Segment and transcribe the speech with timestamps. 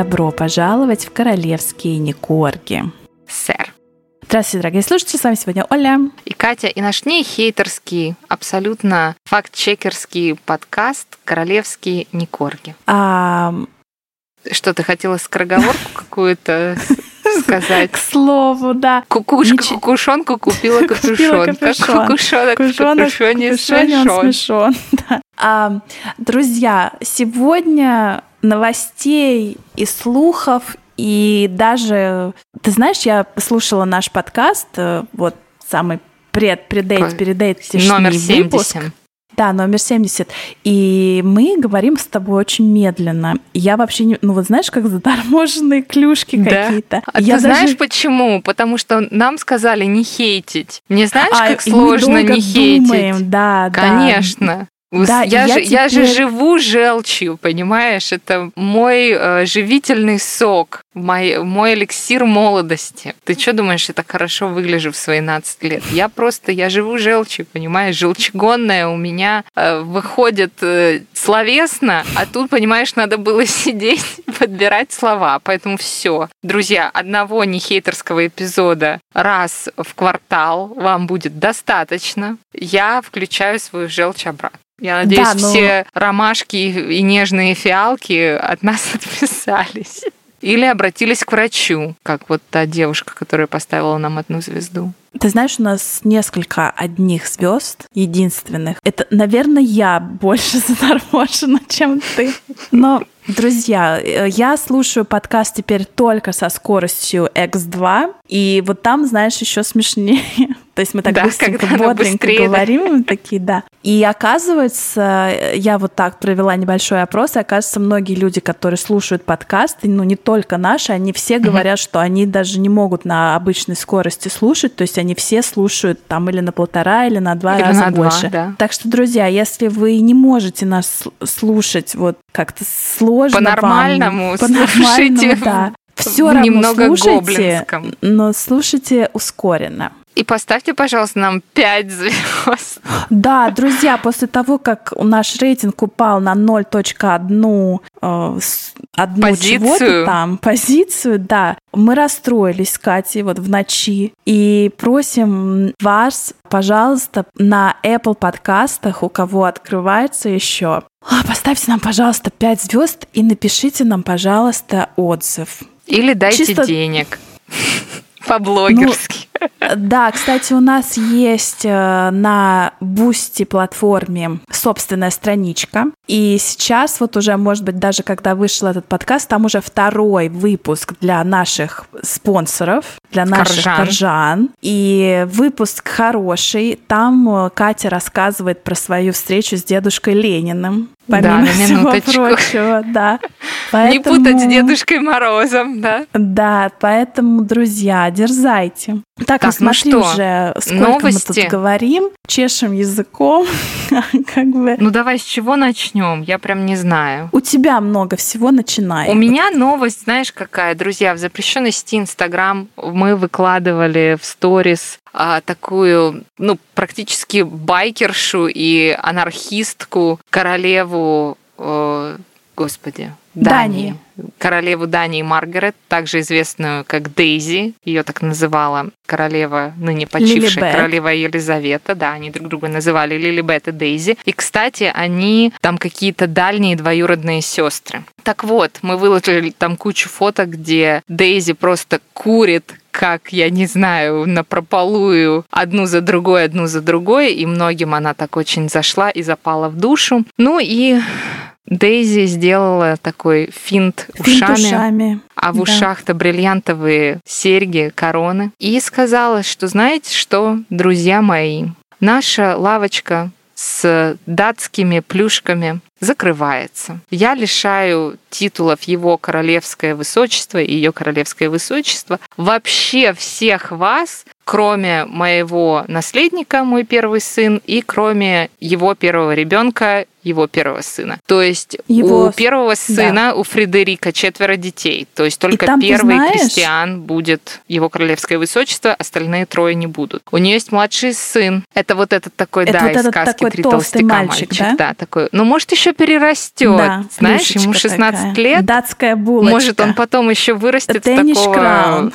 [0.00, 2.84] Добро пожаловать в королевские Никорги.
[3.28, 3.74] Сэр.
[4.22, 6.00] Здравствуйте, дорогие слушатели, с вами сегодня Оля.
[6.24, 12.74] И Катя, и наш не хейтерский, абсолютно факт-чекерский подкаст «Королевские Никорги».
[12.86, 13.52] А,
[14.50, 16.78] Что, ты хотела скороговорку какую-то
[17.42, 17.90] сказать?
[17.92, 19.04] к слову, да.
[19.06, 20.94] Кукушка кукушонку купила Купила
[21.44, 21.44] капюшон.
[21.44, 22.06] Как капюшон.
[22.06, 24.32] кукушонок в Кукушонок, капюшоне смешон.
[24.32, 25.20] смешон, да.
[26.18, 32.32] Друзья, сегодня новостей и слухов, и даже...
[32.62, 35.34] Ты знаешь, я слушала наш подкаст, э, вот
[35.66, 35.98] самый
[36.30, 38.72] пред, предейт, передейт Номер выпуск.
[38.72, 38.92] 70.
[39.36, 40.28] Да, номер 70.
[40.64, 43.36] И мы говорим с тобой очень медленно.
[43.54, 44.18] Я вообще не...
[44.20, 46.66] Ну вот знаешь, как заторможенные клюшки Да.
[46.66, 47.02] какие-то.
[47.06, 48.42] А я ты даже- знаешь почему?
[48.42, 50.82] Потому что нам сказали не хейтить.
[50.90, 52.82] Не знаешь, А, как сложно не хейтить?
[52.84, 53.80] думаем, да, да.
[53.80, 54.46] Конечно.
[54.46, 58.12] Да, я, я же, я же теперь- живу желчью, понимаешь?
[58.12, 63.14] Это мой э, живительный сок, мой, мой эликсир молодости.
[63.24, 65.82] Ты что думаешь, я так хорошо выгляжу в свои 12 лет?
[65.92, 67.96] Я просто, я живу желчью, понимаешь?
[67.96, 74.04] Желчегонная у меня э, выходит э, словесно, а тут, понимаешь, надо было сидеть
[74.38, 75.38] подбирать слова.
[75.42, 76.28] Поэтому все.
[76.42, 82.36] Друзья, одного нехейтерского эпизода раз в квартал вам будет достаточно.
[82.52, 84.58] Я включаю свою желчь обратно.
[84.80, 90.04] Я надеюсь, Да, но- все ромашки и нежные фиалки от нас отписались.
[90.40, 94.92] Или обратились к врачу, как вот та девушка, которая поставила нам одну звезду.
[95.18, 98.78] Ты знаешь, у нас несколько одних звезд, единственных.
[98.84, 102.32] Это, наверное, я больше заторможена, чем ты.
[102.70, 109.36] Но, друзья, э, я слушаю подкаст теперь только со скоростью X2, и вот там, знаешь,
[109.38, 110.22] еще смешнее.
[110.80, 112.44] То есть мы так Да, быстренько, когда бодренько быстрее, да.
[112.46, 113.64] говорим, мы такие, да.
[113.82, 119.90] И оказывается, я вот так провела небольшой опрос, и оказывается, многие люди, которые слушают подкасты,
[119.90, 124.28] ну не только наши, они все говорят, что они даже не могут на обычной скорости
[124.28, 127.80] слушать, то есть они все слушают там или на полтора, или на два Или раза
[127.80, 128.30] на два, больше.
[128.30, 128.54] да.
[128.56, 132.64] Так что, друзья, если вы не можете нас сл- слушать вот как-то
[132.96, 135.72] сложно вам, По-нормальному по-нормальному, слушайте да.
[135.96, 137.94] Все равно немного слушайте, гоблинском.
[138.00, 139.92] но слушайте ускоренно.
[140.16, 142.80] И поставьте, пожалуйста, нам 5 звезд.
[143.10, 148.40] Да, друзья, после того, как наш рейтинг упал на 0.1 э,
[148.96, 149.60] одну Позицию.
[149.60, 157.26] чего-то там, позицию, да, мы расстроились с Катей вот в ночи и просим вас, пожалуйста,
[157.36, 163.84] на Apple подкастах, у кого открывается еще, а, поставьте нам, пожалуйста, 5 звезд и напишите
[163.84, 165.62] нам, пожалуйста, отзыв.
[165.86, 167.18] Или дайте Чисто- денег.
[168.26, 169.28] По-блогерски.
[169.76, 175.86] Да, кстати, у нас есть э, на Бусти платформе собственная страничка.
[176.06, 180.94] И сейчас, вот уже, может быть, даже когда вышел этот подкаст, там уже второй выпуск
[181.00, 183.76] для наших спонсоров, для наших Коржан.
[183.76, 184.48] коржан.
[184.62, 186.80] И выпуск хороший.
[186.86, 190.88] Там э, Катя рассказывает про свою встречу с дедушкой Лениным.
[191.06, 193.18] Да, Помимо на всего прочего, да.
[193.72, 196.06] Не путать с Поэтому- Дедушкой Морозом, да?
[196.12, 198.98] да, поэтому, друзья, дерзайте.
[199.26, 201.42] Так, Так, ну ну смотри что, уже, сколько мы новости?
[201.42, 203.46] тут говорим, чешем языком,
[204.34, 204.76] как бы.
[204.78, 206.22] Ну давай с чего начнем?
[206.22, 207.28] Я прям не знаю.
[207.32, 209.08] У тебя много всего начинай.
[209.10, 215.40] У меня новость, знаешь, какая, друзья, в запрещенной сети Инстаграм мы выкладывали в сторис а,
[215.40, 222.16] такую, ну, практически байкершу и анархистку, королеву, э,
[222.56, 223.96] господи, Дании.
[224.38, 230.74] Королеву Дании Маргарет, также известную как Дейзи, ее так называла королева, ныне почившая Лилибет.
[230.74, 234.18] королева Елизавета, да, они друг друга называли Лилибет и Дейзи.
[234.24, 238.04] И, кстати, они там какие-то дальние двоюродные сестры.
[238.22, 244.26] Так вот, мы выложили там кучу фоток, где Дейзи просто курит как, я не знаю,
[244.26, 249.22] на прополую одну за другой, одну за другой, и многим она так очень зашла и
[249.22, 250.24] запала в душу.
[250.36, 250.98] Ну и
[251.66, 255.20] Дейзи сделала такой финт Финт ушами, ушами.
[255.36, 255.62] а в да.
[255.62, 258.50] ушах-то бриллиантовые серьги, короны.
[258.58, 261.66] И сказала, что знаете что, друзья мои,
[262.00, 267.00] наша лавочка с датскими плюшками закрывается.
[267.10, 275.84] Я лишаю титулов его королевское высочество и ее королевское высочество вообще всех вас, кроме моего
[275.86, 281.18] наследника, мой первый сын, и кроме его первого ребенка, его первого сына.
[281.26, 282.26] То есть его...
[282.26, 283.34] у первого сына, да.
[283.34, 285.06] у Фредерика четверо детей.
[285.14, 286.40] То есть только там, первый знаешь...
[286.40, 290.22] Кристиан будет его королевское высочество, остальные трое не будут.
[290.30, 291.64] У нее есть младший сын.
[291.74, 294.58] Это вот этот такой, это да, вот из этот сказки такой «Три толстяка мальчик», мальчик».
[294.58, 294.74] Да?
[294.76, 295.28] да, такой.
[295.32, 296.76] Ну, может, еще перерастет.
[296.76, 298.44] Да, Знаешь, ему 16 такая.
[298.44, 298.64] лет.
[298.64, 299.50] Датская булочка.
[299.50, 302.12] Может, он потом еще вырастет в такого Краун.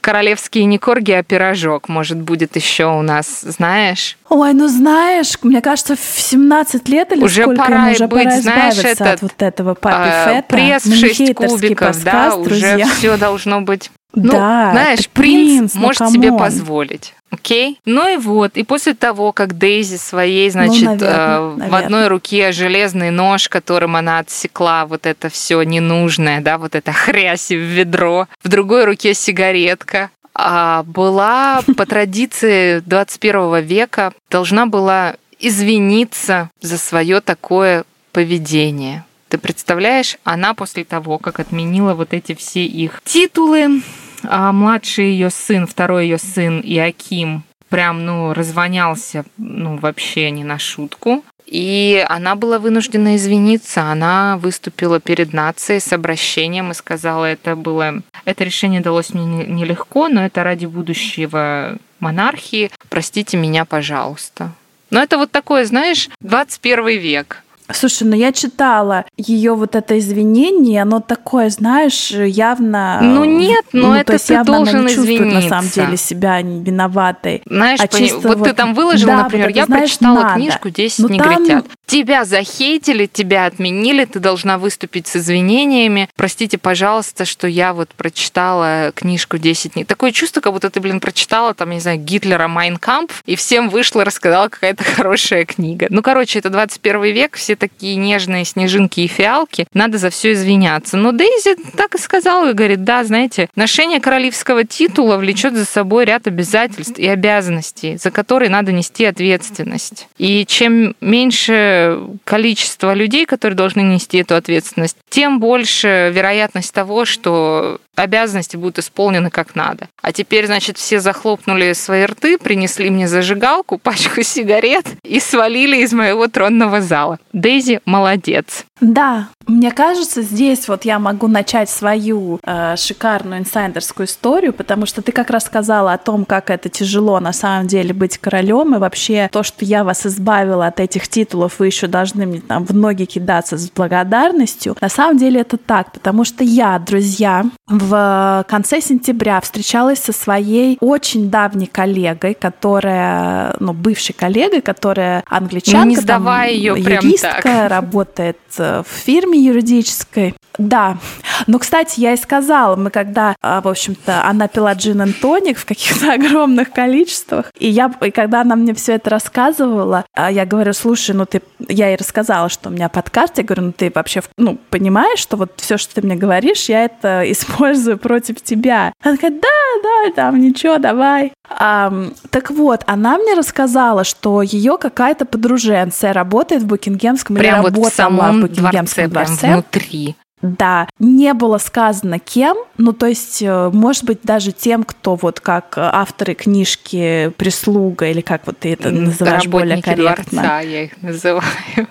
[0.00, 1.88] Королевский не корги, а пирожок.
[1.88, 4.16] Может, будет еще у нас, знаешь?
[4.28, 8.40] Ой, ну знаешь, мне кажется, в 17 лет или уже сколько пора уже быть, пора
[8.40, 10.48] знаешь, этот, от вот этого puppy э, fat а.
[10.48, 12.86] Пресс в 6 кубиков, да, уже друзья.
[12.86, 13.90] все должно быть.
[14.14, 16.38] Ну, да, знаешь, принц, принц, ну, может себе come on.
[16.40, 17.14] позволить.
[17.30, 17.80] Окей?
[17.84, 21.80] Ну и вот, и после того, как Дейзи своей, значит, Ну, наверное, э, в наверное.
[21.80, 27.48] одной руке железный нож, которым она отсекла вот это все ненужное, да, вот это хрясь
[27.50, 36.50] в ведро, в другой руке сигаретка, а была по традиции 21 века должна была извиниться
[36.60, 39.04] за свое такое поведение.
[39.28, 43.82] Ты представляешь, она после того, как отменила вот эти все их титулы,
[44.28, 50.58] а младший ее сын, второй ее сын Иаким, прям, ну, развонялся, ну, вообще не на
[50.58, 51.24] шутку.
[51.46, 53.82] И она была вынуждена извиниться.
[53.82, 58.02] Она выступила перед нацией с обращением и сказала, это было...
[58.24, 62.70] Это решение далось мне не- нелегко, но это ради будущего монархии.
[62.88, 64.52] Простите меня, пожалуйста.
[64.90, 67.42] Но это вот такое, знаешь, 21 век.
[67.72, 72.98] Слушай, ну я читала ее вот это извинение, оно такое, знаешь, явно...
[73.02, 75.64] Ну нет, но ну, это то есть ты явно она должен не чувствует на самом
[75.66, 75.84] извиниться.
[75.84, 77.42] деле себя не виноватой.
[77.46, 79.90] Знаешь, А пони- чисто вот, ты вот- там выложил, да, например, вот это, я знаешь,
[79.90, 80.34] прочитала надо.
[80.34, 81.66] книжку «10 Ну, там- негритят».
[81.86, 86.08] Тебя захейтили, тебя отменили, ты должна выступить с извинениями.
[86.16, 89.84] Простите, пожалуйста, что я вот прочитала книжку «10 дней».
[89.84, 93.68] Такое чувство, как будто ты, блин, прочитала там, не знаю, Гитлера «Майн Кампф», и всем
[93.68, 95.86] вышла рассказала какая-то хорошая книга.
[95.90, 100.96] Ну, короче, это 21 век, все такие нежные снежинки и фиалки, надо за все извиняться.
[100.96, 106.04] Но Дейзи так и сказала, и говорит, да, знаете, ношение королевского титула влечет за собой
[106.04, 110.08] ряд обязательств и обязанностей, за которые надо нести ответственность.
[110.18, 117.80] И чем меньше количество людей, которые должны нести эту ответственность, тем больше вероятность того, что
[117.94, 119.88] обязанности будут исполнены как надо.
[120.02, 125.92] А теперь, значит, все захлопнули свои рты, принесли мне зажигалку, пачку сигарет и свалили из
[125.92, 127.18] моего тронного зала.
[127.32, 128.64] Дейзи молодец.
[128.80, 135.02] Да, мне кажется, здесь вот я могу начать свою э, шикарную инсайдерскую историю, потому что
[135.02, 138.78] ты как раз сказала о том, как это тяжело на самом деле быть королем, и
[138.78, 142.74] вообще то, что я вас избавила от этих титулов, вы еще должны мне там в
[142.74, 144.76] ноги кидаться с благодарностью.
[144.80, 150.78] На самом деле это так, потому что я, друзья, в конце сентября встречалась со своей
[150.80, 157.42] очень давней коллегой, которая, ну, бывшей коллегой, которая англичанка, Не там, сдавай её прям юристка,
[157.42, 157.70] так.
[157.70, 160.34] работает э, в фирме юридической.
[160.58, 160.98] Да.
[161.46, 165.58] Но, кстати, я и сказала, мы когда, а, в общем-то, она пила джин и тоник
[165.58, 170.46] в каких-то огромных количествах, и я, и когда она мне все это рассказывала, а, я
[170.46, 173.90] говорю, слушай, ну ты, я ей рассказала, что у меня подкаст, я говорю, ну ты
[173.94, 178.92] вообще, ну, понимаешь, что вот все, что ты мне говоришь, я это использую против тебя.
[179.02, 181.32] Она такая, да, да, там, ничего, давай.
[181.48, 187.62] Ам, так вот, она мне рассказала, что ее какая-то подруженция работает в Букингемском Прям или
[187.62, 189.40] вот в работала самом в Букингемском дворце, дворце.
[189.40, 190.16] прям внутри.
[190.44, 195.40] Да, не было сказано кем, ну то есть, э, может быть, даже тем, кто вот
[195.40, 200.42] как авторы книжки «Прислуга» или как вот ты это называешь более Работники корректно.
[200.42, 201.88] дворца, я их называю.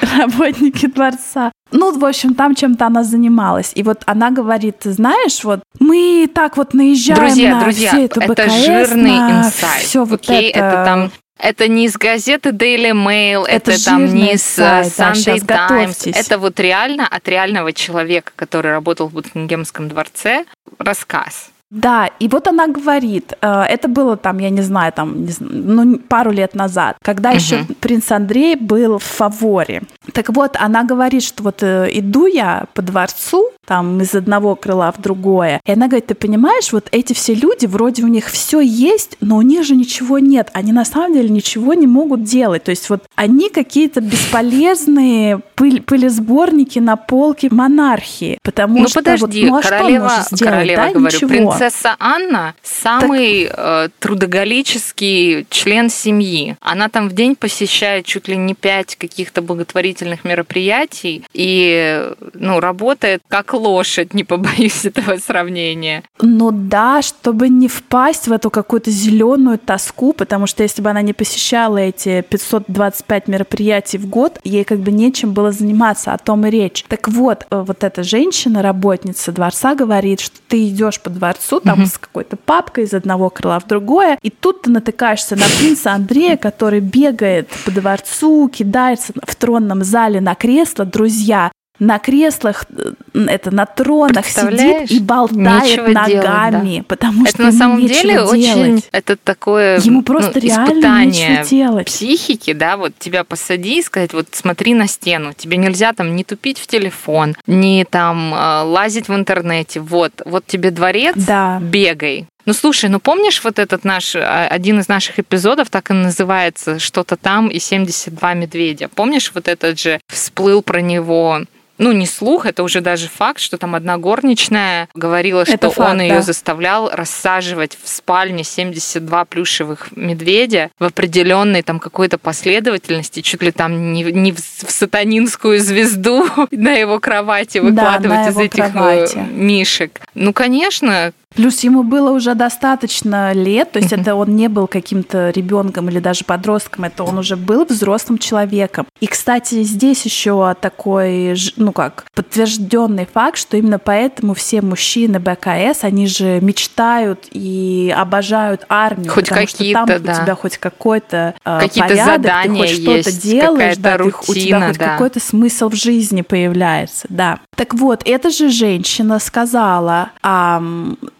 [0.18, 1.52] Работники дворца.
[1.70, 3.72] Ну, в общем, там чем-то она занималась.
[3.74, 8.20] И вот она говорит, знаешь, вот мы так вот наезжаем Друзья, на друзья, все это
[8.20, 9.82] это БКС, жирный на инсайт.
[9.82, 10.50] Все вот окей?
[10.50, 10.58] это.
[10.58, 15.12] это там это не из газеты Daily Mail, это, Это там не э, сайт, да,
[15.12, 16.16] Sunday щас Times.
[16.16, 20.44] Это вот реально от реального человека, который работал в Букингемском дворце,
[20.78, 21.50] рассказ.
[21.70, 25.48] Да, и вот она говорит, э, это было там, я не знаю, там, не зн-
[25.50, 27.38] ну, пару лет назад, когда Мгм.
[27.38, 29.82] еще принц Андрей был в фаворе.
[30.12, 34.92] Так вот, она говорит, что вот э, иду я по дворцу, там из одного крыла
[34.92, 38.60] в другое, и она говорит, ты понимаешь, вот эти все люди, вроде у них все
[38.60, 42.64] есть, но у них же ничего нет, они на самом деле ничего не могут делать,
[42.64, 49.48] то есть вот они какие-то бесполезные пыль, пылесборники на полке монархии, потому ну что подожди,
[49.48, 51.53] вот, ну а что он королева, может сделать, королева, да, говорю, ничего.
[51.58, 56.56] Принцесса Анна самый э, трудоголический член семьи.
[56.60, 63.22] Она там в день посещает чуть ли не пять каких-то благотворительных мероприятий и ну работает
[63.28, 66.02] как лошадь, не побоюсь этого сравнения.
[66.20, 71.02] Ну да, чтобы не впасть в эту какую-то зеленую тоску, потому что если бы она
[71.02, 76.46] не посещала эти 525 мероприятий в год, ей как бы нечем было заниматься, о том
[76.46, 76.84] и речь.
[76.88, 81.80] Так вот, э, вот эта женщина, работница дворца, говорит, что ты идешь по дворцу, там
[81.80, 81.86] угу.
[81.86, 86.36] с какой-то папкой из одного крыла в другое, и тут ты натыкаешься на принца Андрея,
[86.36, 92.92] который бегает по дворцу, кидается в тронном зале на кресло, друзья, на креслах, э,
[93.26, 96.84] это на тронах сидит и болтает нечего ногами, делать, да.
[96.86, 98.30] потому это что на самом деле делать.
[98.30, 101.86] очень это такое ему просто ну, реально испытание делать.
[101.86, 106.22] психики, да, вот тебя посади и сказать, вот смотри на стену, тебе нельзя там не
[106.22, 111.58] тупить в телефон, не там э, лазить в интернете, вот, вот тебе дворец, да.
[111.60, 115.94] бегай, ну слушай, ну помнишь вот этот наш, а, один из наших эпизодов так и
[115.94, 118.88] называется «Что-то там» и «72 медведя».
[118.88, 121.40] Помнишь вот этот же всплыл про него
[121.78, 126.00] ну, не слух, это уже даже факт, что там одна горничная говорила, что факт, он
[126.00, 133.50] ее заставлял рассаживать в спальне 72 плюшевых медведя в определенной там какой-то последовательности, чуть ли
[133.50, 138.70] там не, не в, в сатанинскую звезду на его кровати выкладывать да, из этих э,
[138.70, 139.18] кровати.
[139.32, 140.00] мишек.
[140.14, 145.30] Ну, конечно, Плюс ему было уже достаточно лет, то есть это он не был каким-то
[145.30, 148.86] ребенком или даже подростком, это он уже был взрослым человеком.
[149.00, 155.82] И, кстати, здесь еще такой, ну как, подтвержденный факт, что именно поэтому все мужчины БКС,
[155.82, 159.96] они же мечтают и обожают армию, хоть потому что там да.
[159.96, 164.30] у тебя хоть какой-то э, какие-то порядок, задания ты хоть что-то делаешь, да, рутина, ты,
[164.30, 164.88] у тебя хоть да.
[164.92, 167.40] какой-то смысл в жизни появляется, да.
[167.56, 170.62] Так вот, эта же женщина сказала, а,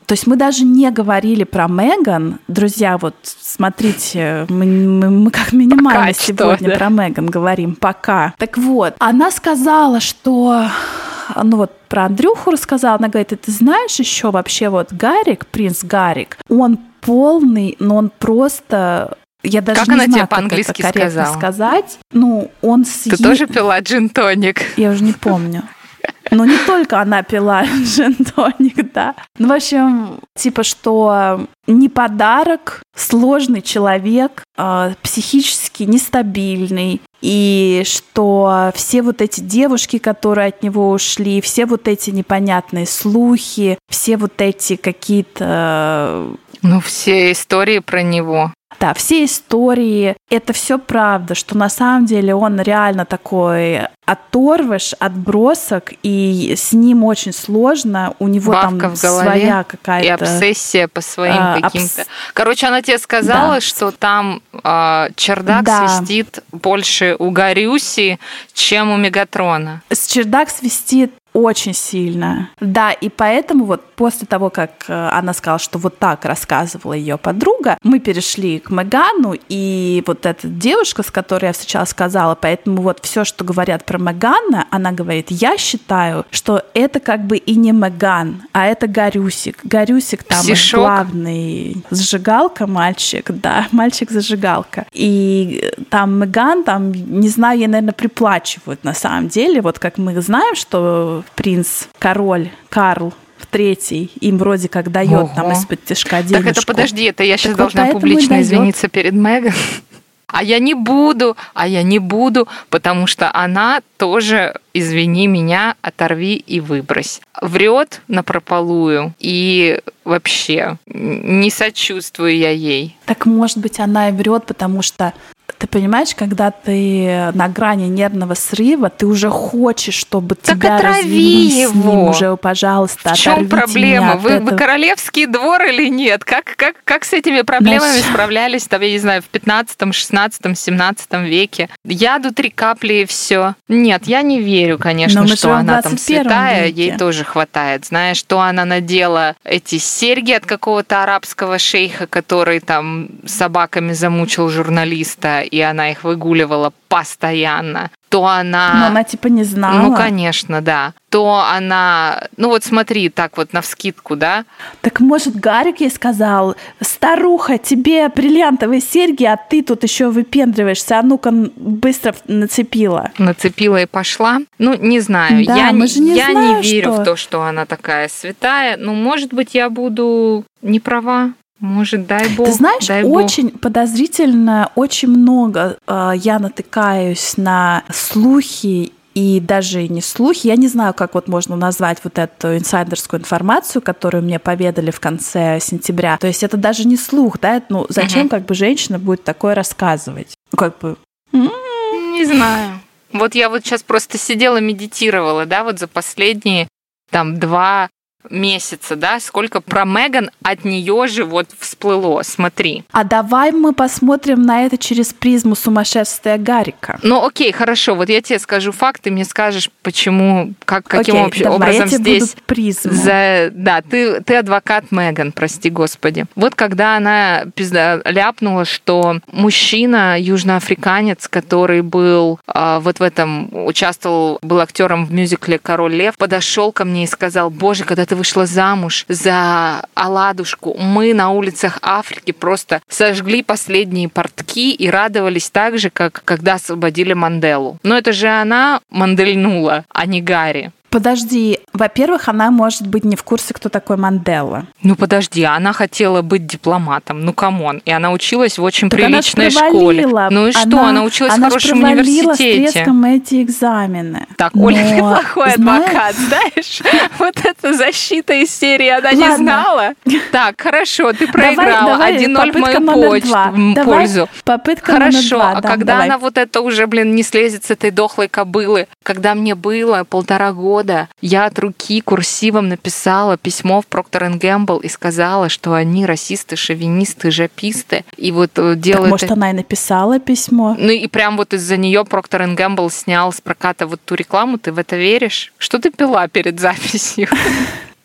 [0.06, 2.38] то есть мы даже не говорили про Меган.
[2.48, 6.76] Друзья, вот смотрите, мы, мы, мы как минимально пока сегодня что, да?
[6.76, 8.34] про Меган говорим, пока.
[8.38, 10.66] Так вот, она сказала, что
[11.42, 16.36] ну вот про Андрюху рассказала, она говорит, ты знаешь еще вообще вот Гарик, принц Гарик,
[16.48, 21.34] он полный, но он просто я даже как не она знаю, тебе по-английски сказала?
[21.34, 21.98] сказать.
[22.12, 23.16] Ну, он съел...
[23.16, 24.62] Ты тоже пила джин-тоник?
[24.78, 25.64] Я уже не помню.
[26.34, 29.14] Но не только она пила джин-тоник, да.
[29.38, 39.00] Ну, в общем, типа, что не подарок, сложный человек, э, психически нестабильный, и что все
[39.00, 44.76] вот эти девушки, которые от него ушли, все вот эти непонятные слухи, все вот эти
[44.76, 46.36] какие-то...
[46.64, 48.50] Ну, все истории про него.
[48.80, 55.92] Да, все истории, это все правда, что на самом деле он реально такой оторвыш, отбросок,
[56.02, 58.14] и с ним очень сложно.
[58.18, 60.06] У него Бабка там в голове своя какая-то...
[60.06, 62.02] И обсессия по своим а, каким-то...
[62.02, 62.10] Абс...
[62.32, 63.60] Короче, она тебе сказала, да.
[63.60, 65.88] что там э, чердак да.
[65.88, 68.18] свистит больше у Гарюси,
[68.54, 69.82] чем у Мегатрона.
[69.90, 72.48] С чердак свистит очень сильно.
[72.60, 77.18] Да, и поэтому вот после того, как э, она сказала, что вот так рассказывала ее
[77.18, 82.82] подруга, мы перешли к Мегану, и вот эта девушка, с которой я сначала сказала, поэтому
[82.82, 87.56] вот все, что говорят про Мегана, она говорит, я считаю, что это как бы и
[87.56, 89.58] не Меган, а это Гарюсик.
[89.64, 90.80] Гарюсик там Псишок.
[90.80, 94.86] главный зажигалка мальчик, да, мальчик-зажигалка.
[94.92, 100.20] И там Меган, там, не знаю, ей, наверное, приплачивают на самом деле, вот как мы
[100.20, 103.12] знаем, что принц, король Карл
[103.54, 106.42] третий им вроде как дает нам из-под тяжка денежку.
[106.42, 109.52] Так это подожди, это я сейчас так должна вот публично извиниться перед Меган.
[110.26, 116.34] А я не буду, а я не буду, потому что она тоже, извини меня, оторви
[116.34, 117.20] и выбрось.
[117.40, 122.96] Врет на прополую и вообще не сочувствую я ей.
[123.04, 125.12] Так может быть она и врет, потому что
[125.64, 131.62] ты понимаешь, когда ты на грани нервного срыва, ты уже хочешь, чтобы так тебя развели
[131.62, 131.72] его.
[131.72, 134.16] с ним уже, пожалуйста, В чем проблема?
[134.16, 136.22] Вы, вы королевский двор или нет?
[136.22, 138.04] Как, как, как с этими проблемами Знаешь...
[138.04, 141.70] справлялись, там, я не знаю, в 15, 16, 17 веке?
[141.84, 143.54] Яду три капли и все.
[143.68, 146.88] Нет, я не верю, конечно, что она там святая, веке.
[146.88, 147.86] ей тоже хватает.
[147.86, 155.42] Знаешь, что она надела эти серьги от какого-то арабского шейха, который там собаками замучил журналиста,
[155.54, 158.74] и она их выгуливала постоянно, то она...
[158.74, 159.78] Но она типа не знала.
[159.78, 160.94] Ну, конечно, да.
[161.10, 162.24] То она...
[162.36, 164.44] Ну вот смотри, так вот навскидку, да?
[164.80, 171.02] Так может Гарик ей сказал, старуха, тебе бриллиантовые серьги, а ты тут еще выпендриваешься, а
[171.02, 173.12] ну-ка быстро нацепила.
[173.18, 174.40] Нацепила и пошла?
[174.58, 175.46] Ну, не знаю.
[175.46, 177.02] Да, я мы же не я знаем, не верю что...
[177.02, 178.76] в то, что она такая святая.
[178.76, 181.32] Ну, может быть, я буду не права.
[181.64, 182.46] Может, дай бог.
[182.46, 183.60] Ты знаешь, дай очень бог.
[183.62, 190.46] подозрительно, очень много э, я натыкаюсь на слухи и даже не слухи.
[190.46, 195.00] Я не знаю, как вот можно назвать вот эту инсайдерскую информацию, которую мне поведали в
[195.00, 196.18] конце сентября.
[196.18, 197.62] То есть это даже не слух, да?
[197.70, 198.28] Ну, зачем угу.
[198.28, 200.34] как бы женщина будет такое рассказывать?
[200.52, 200.96] Ну, как бы...
[201.32, 202.80] Не знаю.
[203.10, 206.68] Вот я вот сейчас просто сидела, медитировала, да, вот за последние
[207.10, 207.88] там два
[208.30, 212.84] месяца, да, сколько про Меган от нее же вот всплыло, смотри.
[212.92, 216.98] А давай мы посмотрим на это через призму сумасшествия Гарика.
[217.02, 221.26] Ну окей, хорошо, вот я тебе скажу факт, ты мне скажешь, почему, как, каким окей,
[221.26, 221.38] общ...
[221.40, 222.30] давай, образом я здесь...
[222.30, 222.92] Буду призму.
[222.92, 223.50] За...
[223.52, 226.26] Да, ты, ты адвокат Меган, прости господи.
[226.34, 228.00] Вот когда она пизда...
[228.04, 235.58] ляпнула, что мужчина, южноафриканец, который был э, вот в этом, участвовал, был актером в мюзикле
[235.58, 240.76] «Король лев», подошел ко мне и сказал, боже, когда ты ты вышла замуж за оладушку,
[240.78, 247.12] мы на улицах Африки просто сожгли последние портки и радовались так же, как когда освободили
[247.12, 247.78] Манделу.
[247.82, 250.70] Но это же она мандельнула, а не Гарри.
[250.94, 254.66] Подожди, во-первых, она может быть не в курсе, кто такой Мандела.
[254.84, 259.00] Ну подожди, она хотела быть дипломатом, ну come on, и она училась в очень так
[259.00, 260.06] приличной школе.
[260.30, 262.84] Ну и что, она, она училась она в хорошем университете.
[262.86, 264.28] Она эти экзамены.
[264.36, 265.88] Так, Но, Оля, ты плохой знаешь...
[265.88, 266.82] адвокат, знаешь?
[267.18, 269.94] Вот эта защита из серии она не знала.
[270.30, 272.08] Так, хорошо, ты проиграла.
[272.08, 274.28] 1-0 в мою пользу.
[274.44, 278.86] Попытка Хорошо, а когда она вот это уже, блин, не слезет с этой дохлой кобылы,
[279.02, 284.82] когда мне было полтора года, года я от руки курсивом написала письмо в Procter Gamble
[284.82, 288.04] и сказала, что они расисты, шовинисты, жаписты.
[288.16, 289.04] И вот э, делают...
[289.04, 290.76] Так, может, она и написала письмо?
[290.78, 294.58] Ну и прям вот из-за нее Procter Gamble снял с проката вот ту рекламу.
[294.58, 295.52] Ты в это веришь?
[295.58, 297.28] Что ты пила перед записью?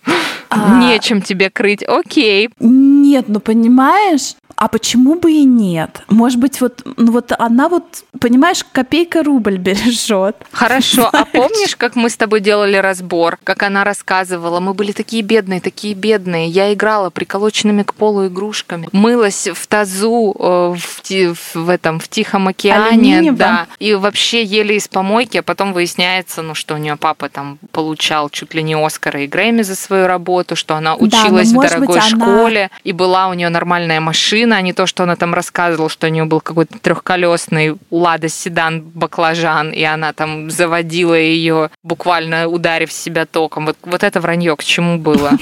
[0.52, 0.80] А...
[0.80, 1.84] Нечем тебе крыть.
[1.84, 2.50] Окей.
[2.60, 6.01] Нет, ну понимаешь, а почему бы и нет?
[6.10, 10.36] Может быть, вот, ну вот она вот, понимаешь, копейка рубль бережет.
[10.51, 15.24] Хорошо, а помнишь, как мы с тобой делали разбор, как она рассказывала, мы были такие
[15.24, 16.50] бедные, такие бедные.
[16.50, 22.50] Я играла приколоченными к полу игрушками, мылась в тазу э, в, в этом в Тихом
[22.50, 27.30] океане, да, и вообще ели из помойки, а потом выясняется, ну что у нее папа
[27.30, 31.60] там получал чуть ли не Оскара и Грэмми за свою работу, что она училась да,
[31.60, 32.80] в дорогой быть, школе она...
[32.84, 36.08] и была у нее нормальная машина машина, а не то, что она там рассказывала, что
[36.08, 42.92] у нее был какой-то трехколесный Лада седан баклажан, и она там заводила ее, буквально ударив
[42.92, 43.66] себя током.
[43.66, 45.32] Вот, вот это вранье к чему было?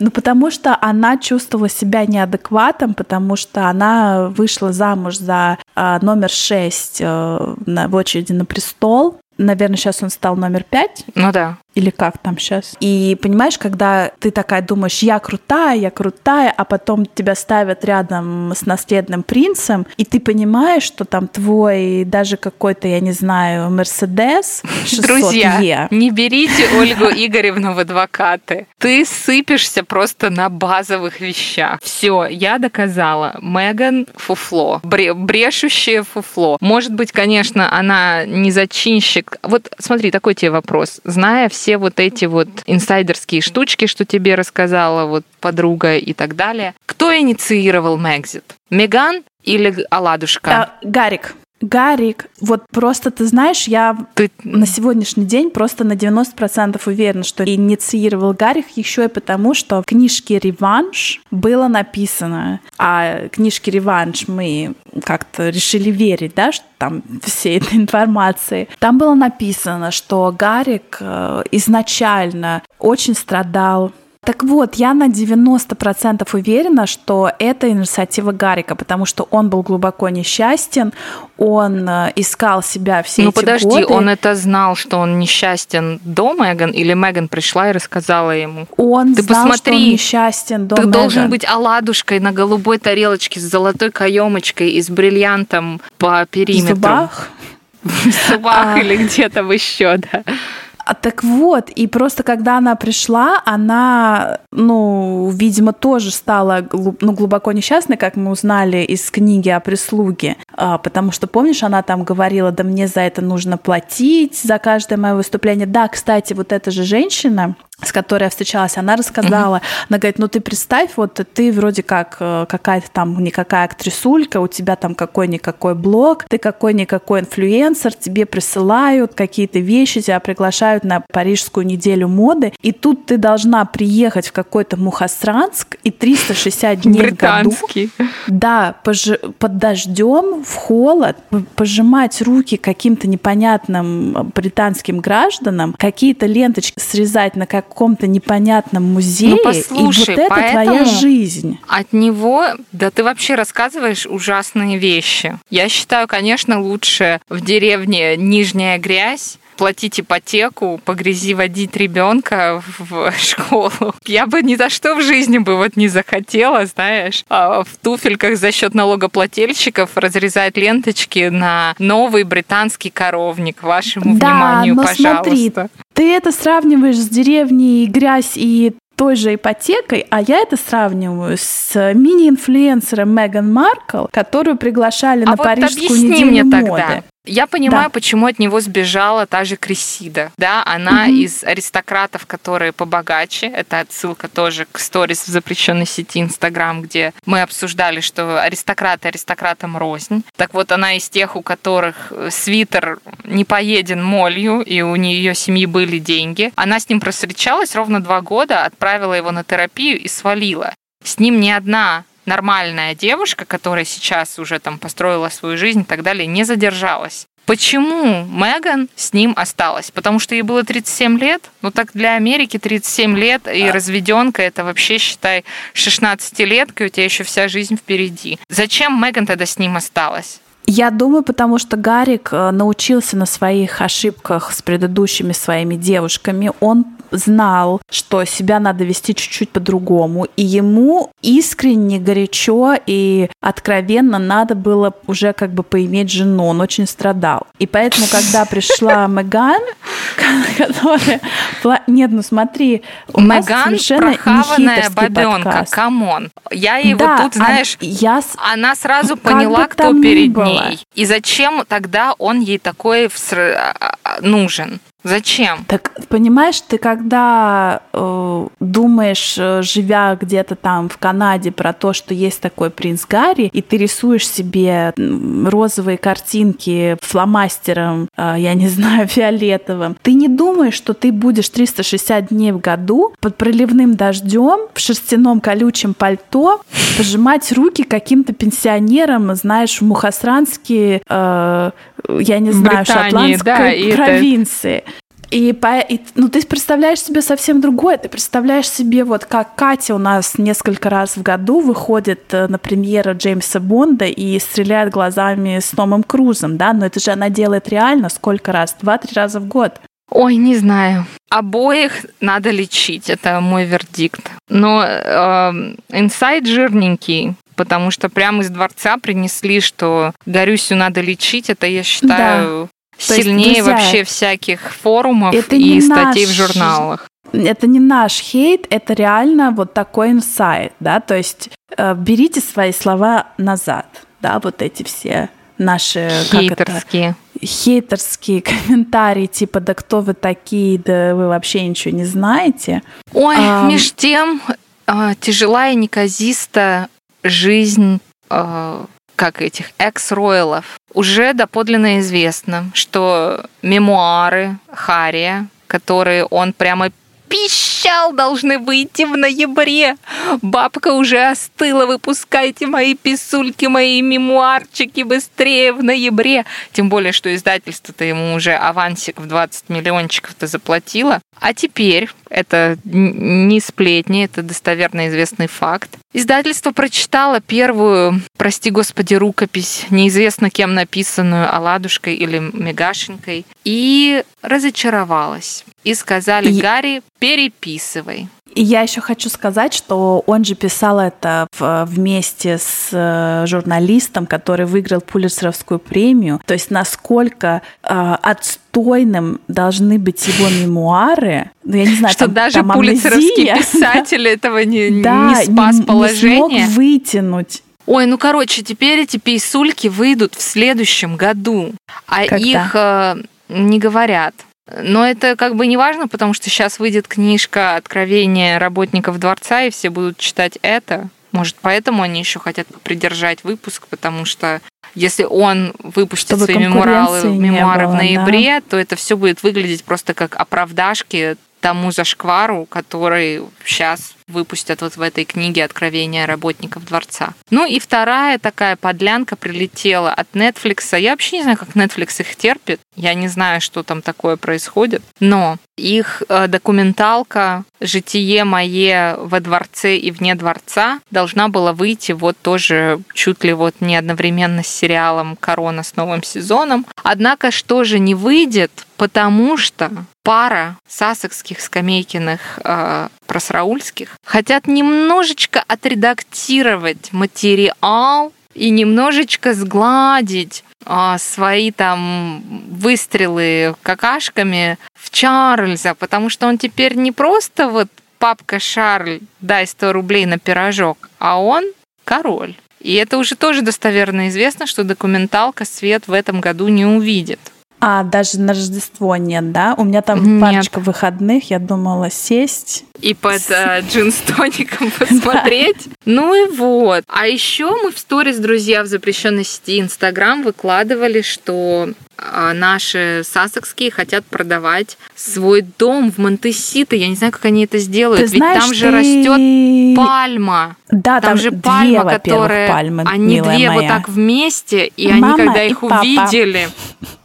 [0.00, 6.30] Ну, потому что она чувствовала себя неадекватом, потому что она вышла замуж за э, номер
[6.30, 9.20] шесть э, на, в очереди на престол.
[9.38, 11.04] Наверное, сейчас он стал номер пять.
[11.14, 12.76] Ну да или как там сейчас.
[12.80, 18.52] И понимаешь, когда ты такая думаешь, я крутая, я крутая, а потом тебя ставят рядом
[18.54, 24.62] с наследным принцем, и ты понимаешь, что там твой даже какой-то, я не знаю, Мерседес
[24.86, 25.88] 600 Друзья, е.
[25.90, 28.66] не берите Ольгу Игоревну в адвокаты.
[28.78, 31.80] Ты сыпешься просто на базовых вещах.
[31.82, 33.36] Все, я доказала.
[33.40, 34.80] Меган фуфло.
[34.82, 36.58] Бре брешущее фуфло.
[36.60, 39.38] Может быть, конечно, она не зачинщик.
[39.42, 41.00] Вот смотри, такой тебе вопрос.
[41.04, 46.36] Зная все все вот эти вот инсайдерские штучки, что тебе рассказала вот подруга и так
[46.36, 46.74] далее.
[46.84, 48.54] Кто инициировал Мэгзит?
[48.68, 50.50] Меган или Аладушка?
[50.50, 51.34] А, Гарик.
[51.64, 54.30] Гарик, вот просто ты знаешь, я ты...
[54.44, 59.86] на сегодняшний день просто на 90% уверена, что инициировал Гарик еще и потому, что в
[59.86, 64.74] книжке «Реванш» было написано, а книжке «Реванш» мы
[65.04, 68.68] как-то решили верить, да, что там всей этой информации.
[68.78, 73.92] Там было написано, что Гарик э, изначально очень страдал
[74.24, 80.08] так вот, я на 90% уверена, что это инициатива Гарика, потому что он был глубоко
[80.08, 80.92] несчастен,
[81.36, 83.86] он э, искал себя все ну, эти подожди, годы.
[83.86, 88.66] он это знал, что он несчастен до Меган, или Меган пришла и рассказала ему?
[88.76, 90.92] Он Ты знал, посмотри, что он несчастен до Ты Меган.
[90.92, 96.74] должен быть оладушкой на голубой тарелочке с золотой каемочкой и с бриллиантом по периметру.
[96.74, 97.28] В зубах?
[97.82, 98.78] В зубах а.
[98.78, 100.24] или где-то еще, да.
[100.84, 107.52] А так вот, и просто когда она пришла, она, ну, видимо, тоже стала ну, глубоко
[107.52, 110.36] несчастной, как мы узнали из книги о прислуге.
[110.56, 114.96] А, потому что, помнишь, она там говорила, да мне за это нужно платить, за каждое
[114.96, 115.66] мое выступление.
[115.66, 119.86] Да, кстати, вот эта же женщина, с которой я встречалась, она рассказала, mm-hmm.
[119.88, 124.46] она говорит, ну ты представь, вот ты вроде как э, какая-то там никакая актрисулька, у
[124.46, 131.66] тебя там какой-никакой блог, ты какой-никакой инфлюенсер, тебе присылают какие-то вещи, тебя приглашают на парижскую
[131.66, 137.54] неделю моды, и тут ты должна приехать в какой-то Мухасранск и 360 дней в году,
[138.28, 141.16] да, пож- под дождем, в холод,
[141.56, 149.38] пожимать руки каким-то непонятным британским гражданам, какие-то ленточки срезать на как каком-то непонятном музее, ну,
[149.42, 151.58] послушай, и вот это твоя жизнь.
[151.66, 155.38] От него, да ты вообще рассказываешь ужасные вещи.
[155.50, 163.12] Я считаю, конечно, лучше в деревне Нижняя Грязь, платить ипотеку, по грязи водить ребенка в
[163.18, 163.94] школу.
[164.04, 168.36] Я бы ни за что в жизни бы вот не захотела, знаешь, а в туфельках
[168.36, 173.62] за счет налогоплательщиков разрезать ленточки на новый британский коровник.
[173.62, 175.22] Вашему да, вниманию, но пожалуйста.
[175.24, 175.52] Смотри,
[175.94, 181.92] ты это сравниваешь с деревней грязь и той же ипотекой, а я это сравниваю с
[181.94, 186.66] мини-инфлюенсером Меган Маркл, которую приглашали а на вот Парижскую неделю мне моды.
[186.66, 187.04] Тогда.
[187.26, 187.90] Я понимаю, да.
[187.90, 190.30] почему от него сбежала та же Крисида.
[190.36, 191.12] Да, она угу.
[191.12, 193.46] из аристократов, которые побогаче.
[193.46, 199.76] Это отсылка тоже к сторис в запрещенной сети Инстаграм, где мы обсуждали, что аристократы аристократам
[199.76, 200.22] рознь.
[200.36, 205.64] Так вот, она из тех, у которых свитер не поеден молью, и у нее семьи
[205.64, 206.52] были деньги.
[206.56, 210.74] Она с ним просречалась ровно два года, отправила его на терапию и свалила.
[211.02, 216.02] С ним ни одна нормальная девушка, которая сейчас уже там построила свою жизнь и так
[216.02, 217.26] далее, не задержалась.
[217.46, 219.90] Почему Меган с ним осталась?
[219.90, 221.50] Потому что ей было 37 лет?
[221.60, 223.72] Ну так для Америки 37 лет и а.
[223.72, 228.38] разведенка это вообще, считай, 16-летка, у тебя еще вся жизнь впереди.
[228.48, 230.40] Зачем Меган тогда с ним осталась?
[230.66, 236.52] Я думаю, потому что Гарик э, научился на своих ошибках с предыдущими своими девушками.
[236.60, 244.54] Он знал, что себя надо вести чуть-чуть по-другому, и ему искренне, горячо и откровенно надо
[244.54, 246.46] было уже как бы поиметь жену.
[246.46, 247.46] Он очень страдал.
[247.58, 249.60] И поэтому, когда пришла Меган,
[250.56, 251.20] которая...
[251.86, 256.30] Нет, ну смотри, у совершенно прохаванная бабенка, come on.
[256.50, 258.22] Я его тут, а знаешь, я...
[258.52, 260.53] она сразу поняла, кто перед ней.
[260.94, 263.08] И зачем тогда он ей такой
[263.56, 264.80] а, а, нужен?
[265.04, 265.66] Зачем?
[265.68, 272.14] Так, понимаешь, ты когда э, думаешь, э, живя где-то там в Канаде, про то, что
[272.14, 279.06] есть такой принц Гарри, и ты рисуешь себе розовые картинки фломастером, э, я не знаю,
[279.06, 284.80] фиолетовым, ты не думаешь, что ты будешь 360 дней в году под проливным дождем в
[284.80, 286.62] шерстяном колючем пальто
[286.96, 291.70] пожимать руки каким-то пенсионерам, знаешь, в Мухасранске, э,
[292.08, 293.04] я не знаю, Британии,
[293.36, 294.76] шотландской да, провинции.
[294.78, 294.93] Это...
[295.30, 297.98] И, по, и ну, ты представляешь себе совсем другое.
[297.98, 302.58] Ты представляешь себе, вот как Катя у нас несколько раз в году выходит э, на
[302.58, 306.72] премьеру Джеймса Бонда и стреляет глазами с Томом Крузом, да?
[306.72, 308.76] Но это же она делает реально сколько раз?
[308.80, 309.80] Два-три раза в год.
[310.10, 311.06] Ой, не знаю.
[311.30, 314.30] Обоих надо лечить, это мой вердикт.
[314.48, 321.50] Но э, инсайд жирненький, потому что прямо из дворца принесли, что Горюсю надо лечить.
[321.50, 327.08] Это, я считаю, Сильнее есть, друзья, вообще всяких форумов это и статей наш, в журналах.
[327.32, 332.72] Это не наш хейт, это реально вот такой инсайт, да, то есть э, берите свои
[332.72, 333.86] слова назад,
[334.20, 337.10] да, вот эти все наши хейтерские.
[337.10, 342.82] Это, хейтерские комментарии, типа, да кто вы такие, да вы вообще ничего не знаете.
[343.12, 344.40] Ой, а, меж тем,
[344.86, 346.88] э, тяжела и неказиста
[347.22, 348.84] жизнь э,
[349.16, 356.90] как этих экс-роялов, уже доподлинно известно, что мемуары Хария, которые он прямо
[357.28, 359.96] пищал, должны выйти в ноябре.
[360.40, 366.44] Бабка уже остыла, выпускайте мои писульки, мои мемуарчики быстрее в ноябре.
[366.72, 371.20] Тем более, что издательство-то ему уже авансик в 20 миллиончиков-то заплатило.
[371.40, 379.86] А теперь, это не сплетни, это достоверно известный факт, издательство прочитало первую, прости господи, рукопись,
[379.90, 385.64] неизвестно кем написанную, Аладушкой или Мегашенькой, и разочаровалась.
[385.84, 386.60] И сказали и...
[386.60, 388.28] Гарри, переписывай.
[388.54, 394.26] И я еще хочу сказать, что он же писал это в, вместе с э, журналистом,
[394.26, 396.40] который выиграл Пулитцеровскую премию.
[396.46, 401.50] То есть насколько э, отстойным должны быть его мемуары.
[401.64, 405.78] Ну, я не знаю, что там, даже там пулицеровский писатель этого не, да, не спас
[405.78, 406.60] не, положение.
[406.60, 407.62] Не смог вытянуть.
[407.86, 411.72] Ой, ну короче, теперь эти писульки выйдут в следующем году,
[412.06, 412.36] а Когда?
[412.36, 413.16] их э,
[413.48, 414.34] не говорят.
[414.72, 419.70] Но это как бы не важно, потому что сейчас выйдет книжка «Откровение работников дворца», и
[419.70, 421.08] все будут читать это.
[421.32, 424.60] Может, поэтому они еще хотят придержать выпуск, потому что
[424.94, 428.66] если он выпустит Чтобы свои мемуары, мемуары было, в ноябре, да?
[428.70, 435.00] то это все будет выглядеть просто как оправдашки тому зашквару, который сейчас выпустят вот в
[435.00, 437.34] этой книге «Откровения работников дворца».
[437.50, 440.98] Ну и вторая такая подлянка прилетела от Netflix.
[440.98, 442.80] Я вообще не знаю, как Netflix их терпит.
[442.96, 445.02] Я не знаю, что там такое происходит.
[445.20, 452.36] Но их э, документалка «Житие мое во дворце и вне дворца» должна была выйти вот
[452.40, 456.86] тоже чуть ли вот не одновременно с сериалом «Корона» с новым сезоном.
[457.02, 459.90] Однако что же не выйдет, потому что
[460.22, 472.42] пара сасекских скамейкиных э, просраульских хотят немножечко отредактировать материал и немножечко сгладить а, свои там
[472.68, 479.92] выстрелы какашками в Чарльза, потому что он теперь не просто вот папка Шарль, дай 100
[479.92, 481.64] рублей на пирожок, а он
[482.04, 482.54] король.
[482.80, 487.40] И это уже тоже достоверно известно, что документалка свет в этом году не увидит.
[487.86, 489.74] А, даже на Рождество нет, да?
[489.76, 490.40] У меня там нет.
[490.40, 492.84] парочка выходных, я думала сесть.
[493.02, 495.88] И под э, джин с тоником посмотреть.
[496.06, 497.04] Ну и вот.
[497.08, 503.90] А еще мы в сторис, друзья, в запрещенной сети Инстаграм выкладывали, что а, наши сасекские
[503.90, 506.96] хотят продавать свой дом в Монтесито.
[506.96, 508.20] Я не знаю, как они это сделают.
[508.20, 508.90] Ты Ведь знаешь, там же ты...
[508.92, 510.76] растет пальма.
[510.90, 512.68] Да, там, там же пальма, две, которая...
[512.68, 513.72] Пальмы, они две моя.
[513.72, 516.00] вот так вместе, и Мама они, когда их папа.
[516.00, 516.68] увидели,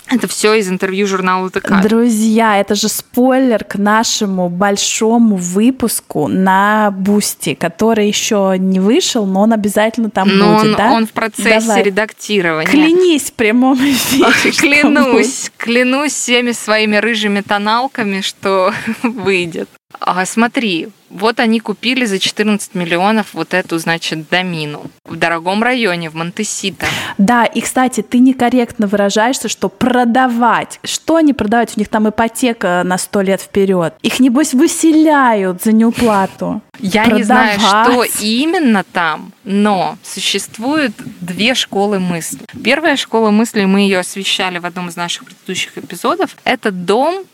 [0.10, 1.82] это все из интервью журнала The Cut.
[1.82, 9.42] Друзья, это же спойлер к нашему большому выпуску на Бусти, который еще не вышел, но
[9.42, 10.92] он обязательно там но будет, он, да?
[10.92, 11.84] Он в процессе Давай.
[11.84, 12.70] редактирования.
[12.70, 14.52] Клянись в прямом эфире.
[14.52, 19.70] Клянусь, клянусь всеми своими рыжими тоналками, что выйдет.
[20.00, 26.10] А, смотри, вот они купили за 14 миллионов вот эту, значит, домину в дорогом районе,
[26.10, 26.86] в Монтесито.
[27.18, 30.80] Да, и, кстати, ты некорректно выражаешься, что продавать.
[30.84, 31.74] Что они продавать?
[31.76, 33.94] У них там ипотека на 100 лет вперед.
[34.02, 36.62] Их, небось, выселяют за неуплату.
[36.80, 37.20] Я продавать.
[37.20, 42.40] не знаю, что именно там, но существует две школы мысли.
[42.64, 47.26] Первая школа мысли, мы ее освещали в одном из наших предыдущих эпизодов, это дом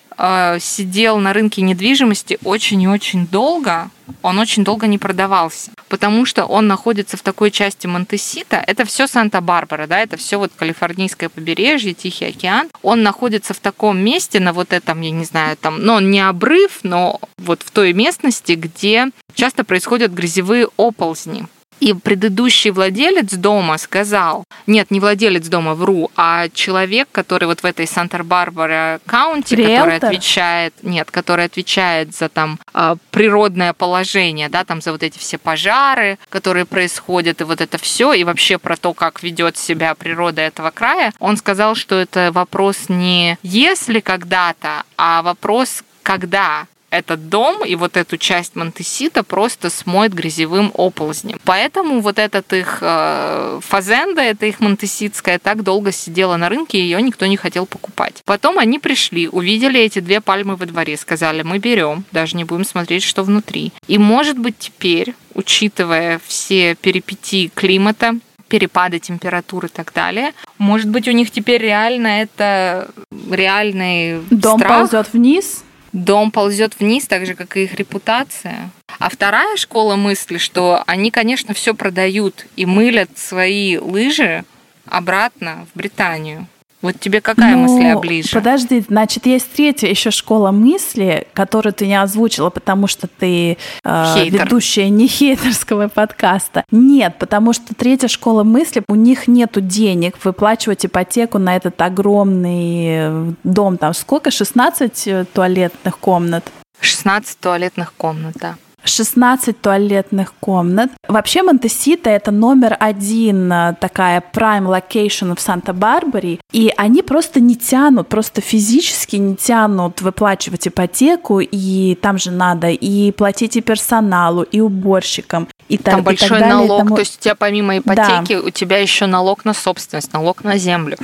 [0.60, 3.89] сидел на рынке недвижимости очень и очень долго,
[4.21, 9.08] он очень долго не продавался, потому что он находится в такой части Монтесита, это все
[9.08, 14.54] Санта-Барбара, да, это все вот калифорнийское побережье, Тихий океан, он находится в таком месте, на
[14.54, 18.54] вот этом, я не знаю, там, но он не обрыв, но вот в той местности,
[18.54, 21.47] где часто происходят грязевые оползни.
[21.80, 27.66] И предыдущий владелец дома сказал, нет, не владелец дома, вру, а человек, который вот в
[27.66, 34.82] этой Санта-Барбара каунти, который отвечает, нет, который отвечает за там а, природное положение, да, там
[34.82, 38.94] за вот эти все пожары, которые происходят, и вот это все, и вообще про то,
[38.94, 45.22] как ведет себя природа этого края, он сказал, что это вопрос не если когда-то, а
[45.22, 51.40] вопрос когда этот дом и вот эту часть Монтесита просто смоет грязевым оползнем.
[51.44, 57.02] Поэтому вот этот их э, фазенда, это их монтеситская, так долго сидела на рынке, ее
[57.02, 58.22] никто не хотел покупать.
[58.26, 62.66] Потом они пришли, увидели эти две пальмы во дворе, сказали, мы берем, даже не будем
[62.66, 63.74] смотреть, что внутри.
[63.88, 68.16] И может быть теперь, учитывая все перипетии климата,
[68.48, 70.32] перепады температуры и так далее.
[70.58, 72.90] Может быть, у них теперь реально это
[73.30, 74.80] реальный Дом страх.
[74.80, 75.64] ползет вниз?
[75.96, 78.70] Дом ползет вниз, так же, как и их репутация.
[79.00, 84.44] А вторая школа мысли, что они, конечно, все продают и мылят свои лыжи
[84.86, 86.48] обратно в Британию.
[86.82, 88.30] Вот тебе какая ну, мысль ближе?
[88.34, 94.30] Подожди, значит, есть третья еще школа мысли, которую ты не озвучила, потому что ты э,
[94.30, 96.64] ведущая не хейтерского подкаста.
[96.72, 102.86] Нет, потому что третья школа мысли, у них нету денег выплачивать ипотеку на этот огромный
[102.88, 103.78] э, дом.
[103.78, 104.30] Там сколько?
[104.30, 106.46] 16 э, туалетных комнат?
[106.82, 108.56] 16 туалетных комнат, да.
[108.88, 110.91] 16 туалетных комнат.
[111.08, 117.56] Вообще Монтесита— это номер один э, такая prime location в Санта-Барбаре, и они просто не
[117.56, 124.43] тянут, просто физически не тянут выплачивать ипотеку, и там же надо и платить и персоналу,
[124.43, 125.48] и уборщикам.
[125.67, 126.95] И там так, большой и так далее, налог, тому...
[126.95, 128.41] то есть у тебя помимо ипотеки, да.
[128.41, 130.98] у тебя еще налог на собственность, налог на землю.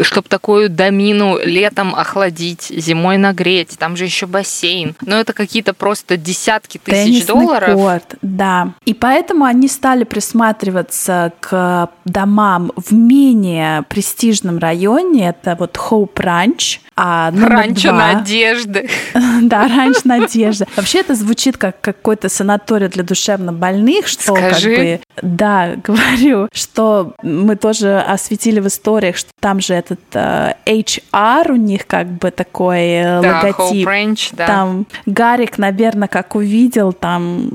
[0.00, 3.76] Чтобы такую домину летом охладить, зимой нагреть.
[3.78, 4.94] Там же еще бассейн.
[5.04, 7.74] Но это какие-то просто десятки тысяч Теннисный долларов.
[7.74, 8.74] корт, да.
[8.84, 15.28] И поэтому они стали присматриваться к домам в менее престижном районе.
[15.28, 16.80] Это вот Хоуп Ранч.
[16.94, 18.88] А Ранчо два- надежды.
[19.42, 20.66] Да, раньше надежда.
[20.76, 24.76] Вообще это звучит как какой-то санаторий для душевно больных, что Скажи.
[24.76, 25.00] как бы,
[25.36, 31.56] да, говорю, что мы тоже осветили в историях, что там же этот э, HR у
[31.56, 33.88] них как бы такой э, Да, Hope логотип.
[33.88, 34.46] Ranch, да.
[34.46, 37.50] Там Гарик, наверное, как увидел, там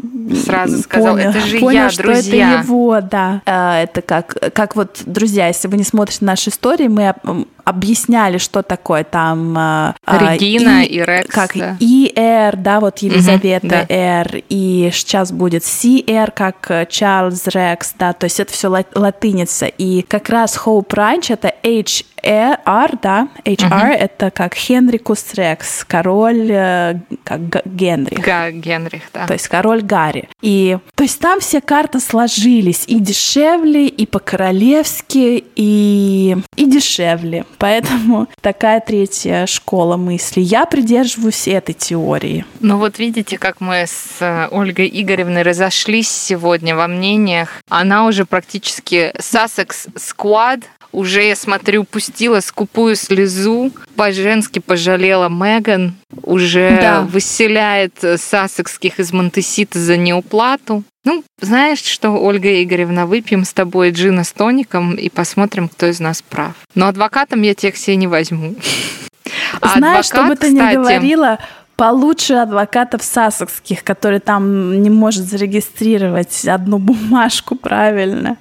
[0.45, 2.53] Сразу сказал, понял, «Это же понял, я, что друзья».
[2.53, 3.41] это его, да.
[3.45, 7.15] Э, Это как, как вот, друзья, если вы не смотрите наши истории, мы
[7.67, 11.75] объясняли, что такое там э, э, Регина и Рекс, как да.
[11.79, 13.85] ИР, да, вот Елизавета да.
[13.89, 19.65] Р, и сейчас будет CR, как э, Чарльз Рекс, да, то есть это все латыница,
[19.65, 26.99] и как раз Hope Ranch это HR, да, HR это как Хенрикус Рекс, король, э,
[27.23, 28.19] как Г- Генрих.
[28.23, 29.27] Га- Генрих, да.
[29.27, 30.29] То есть король Гарри.
[30.41, 37.45] И то есть там все карты сложились и дешевле, и по-королевски, и, и дешевле.
[37.57, 40.41] Поэтому такая третья школа мысли.
[40.41, 42.45] Я придерживаюсь этой теории.
[42.59, 47.61] Ну вот видите, как мы с э, Ольгой Игоревной разошлись сегодня во мнениях.
[47.69, 56.77] Она уже практически Sussex Squad уже, я смотрю, пустила скупую слезу, по-женски пожалела Меган, уже
[56.81, 57.01] Да.
[57.01, 60.83] выселяет э, сассекских из Монтесита за неуплату.
[61.07, 66.01] Ну, знаешь что, Ольга Игоревна, выпьем с тобой джина с тоником и посмотрим, кто из
[66.01, 66.51] нас прав.
[66.75, 68.55] Но адвокатом я тех себе не возьму.
[69.61, 71.39] А Знаешь, что бы адвокат, ты ни говорила,
[71.75, 78.37] получше адвокатов сассекских, который там не может зарегистрировать одну бумажку правильно.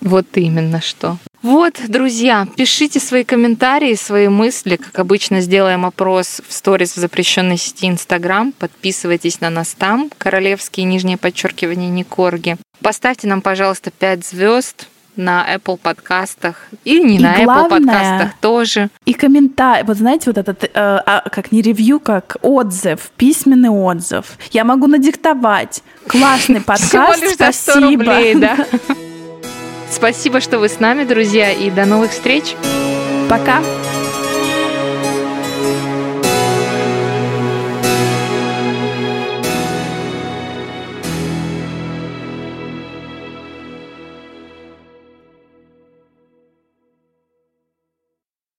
[0.00, 1.18] Вот именно что.
[1.42, 4.76] Вот, друзья, пишите свои комментарии, свои мысли.
[4.76, 8.52] Как обычно, сделаем опрос в сторис в запрещенной сети Инстаграм.
[8.52, 10.10] Подписывайтесь на нас там.
[10.18, 12.56] Королевские нижнее подчеркивание Никорги.
[12.82, 16.68] Поставьте нам, пожалуйста, 5 звезд на Apple подкастах.
[16.84, 18.88] И не И на Apple главное- подкастах тоже.
[19.06, 24.38] И комментарий, вот знаете, вот этот, э, а, как не ревью, как отзыв, письменный отзыв.
[24.52, 25.82] Я могу надиктовать.
[26.06, 28.04] Классный подкаст, Всего лишь за 100 спасибо.
[28.04, 28.56] рублей, да.
[29.90, 32.54] Спасибо, что вы с нами, друзья, и до новых встреч.
[33.28, 33.60] Пока.